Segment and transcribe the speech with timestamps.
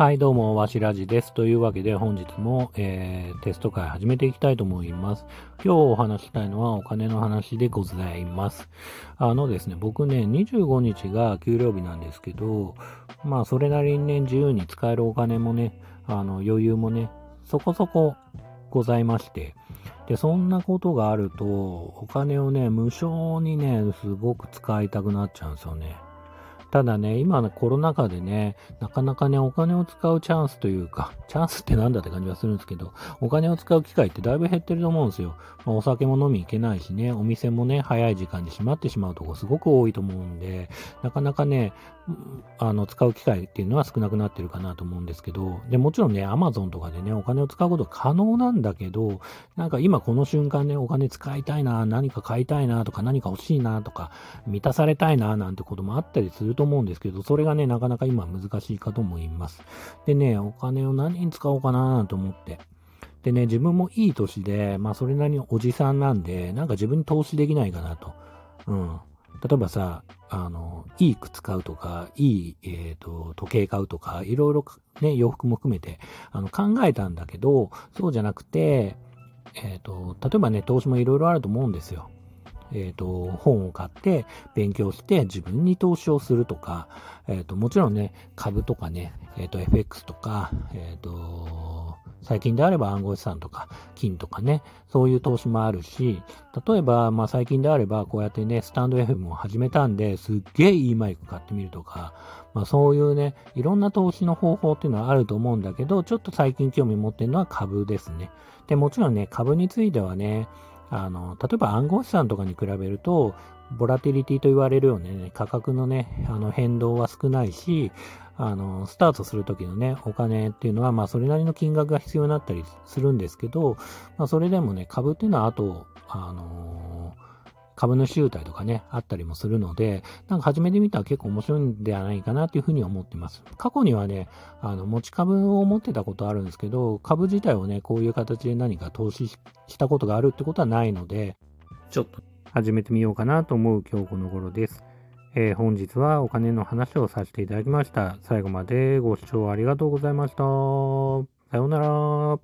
[0.00, 1.34] はい、どうも、わしらじです。
[1.34, 5.26] というわけで、本日も、えー、テスト会始めていきたいと思います。
[5.62, 8.70] 今日お話したいのはお金の話でございます。
[9.18, 12.76] あのですね、僕ね、25日が給料日なんですけど、
[13.24, 17.10] まあ、それなりにね、自由に使えるお金もね、あの、余裕もね、
[17.44, 18.16] そこそこ
[18.70, 19.54] ございまして、
[20.08, 25.94] で、そんなことがあると、お金をね、無償にね、すごく使いたくなっちゃうんですよね。
[26.70, 35.36] ただね、今のコロナ禍でね、なかなかね、お金を使うチャンスというか、チャンスってなんだって感じはするんですけど、お金を使う機会ってだいぶ減ってると思うんですよ。
[35.64, 40.70] まあ、お酒も飲み行けないしね、お店もね、早い時間に閉まってしまうとこすごく多いと思うんで、
[41.02, 41.72] なかなかね、
[42.58, 49.20] あの、使う機会っていうのは少なくなってるかなと思うんですけど、で、もちろんね、アマゾンとかでね、お金を使うこと可能なんだけど、
[49.56, 54.10] なんか今この瞬間ね、お金使いたいな、何か買いたいなとか、何か欲しいなとか、
[54.46, 59.62] 満たされたいな、なんてこともあったりするとと思うんですけど、それがね、なかなか今難しいかと思います。
[60.04, 62.58] でね、お金を何に使おうかなと思って。
[63.22, 68.12] でね、自分もいい年で、まあそれなりにおじさんなんで、なんか自分に投資できないかなと。
[68.66, 69.00] うん。
[69.42, 74.66] 例えばさ、あの、いい靴買うとか、いい、えっ、ー、と、時計買うとか、いろいろ
[75.00, 75.98] ね、洋服も含めて、
[76.30, 78.98] あの、考えたんだけど、そうじゃなくて、
[79.54, 82.10] えっ、ー、と、例えばね、投資もいろいろあると思うんですよ。
[82.72, 83.06] えっ、ー、と、
[83.38, 86.88] 本を買って、勉強して、自分に投資をするとか、
[87.28, 96.22] えっ、と、もちろんね、株とかね、えっ、と、FX とか、えっ、と、最近であれば暗号資産とか金とかね、そういう投資もあるし、
[96.66, 102.14] 例えば、まあ最近であればこうやってね、スタンド FM を始めたんで、すっげえいいマイク買ってみるとか、
[102.54, 108.30] まあそういうね、いろんな投資の方法っていうのはあると思うんだけど、ちょっと最近興味持ってるのは株ですね。
[108.66, 110.48] で、もちろんね、株についてはね、
[110.90, 113.34] あの、例えば暗号資産とかに比べると、
[113.70, 117.92] ボラティリティと言われるようなね、価格のね、あの変動は少ないし、
[118.36, 123.76] あの、スタートするときのね、お金っていうのは、まあ、それなりの金額が必要になったりするんですけど、
[124.16, 127.29] まあ、それでもね、株っていうのは、あと、あのー、
[127.80, 133.42] 株の集体とかね、あったりもするので、なんか始めてみたら結構面白いんではないかなというふうに思ってます。
[133.56, 134.28] 過去にはね、
[134.60, 139.38] あの、持ち株を持ってたことあるんですけど、株自体をね、こういう形で何か投資し
[139.78, 141.38] たことがあるってことはないので、
[141.88, 142.20] ちょっと
[142.52, 144.84] 始めてみようかなと思う今日この頃です。
[145.34, 148.18] えー、本日はお金の話をさせていただきました。
[148.20, 150.42] 最後までご視聴ありがとうございました。
[150.42, 152.38] さようなら。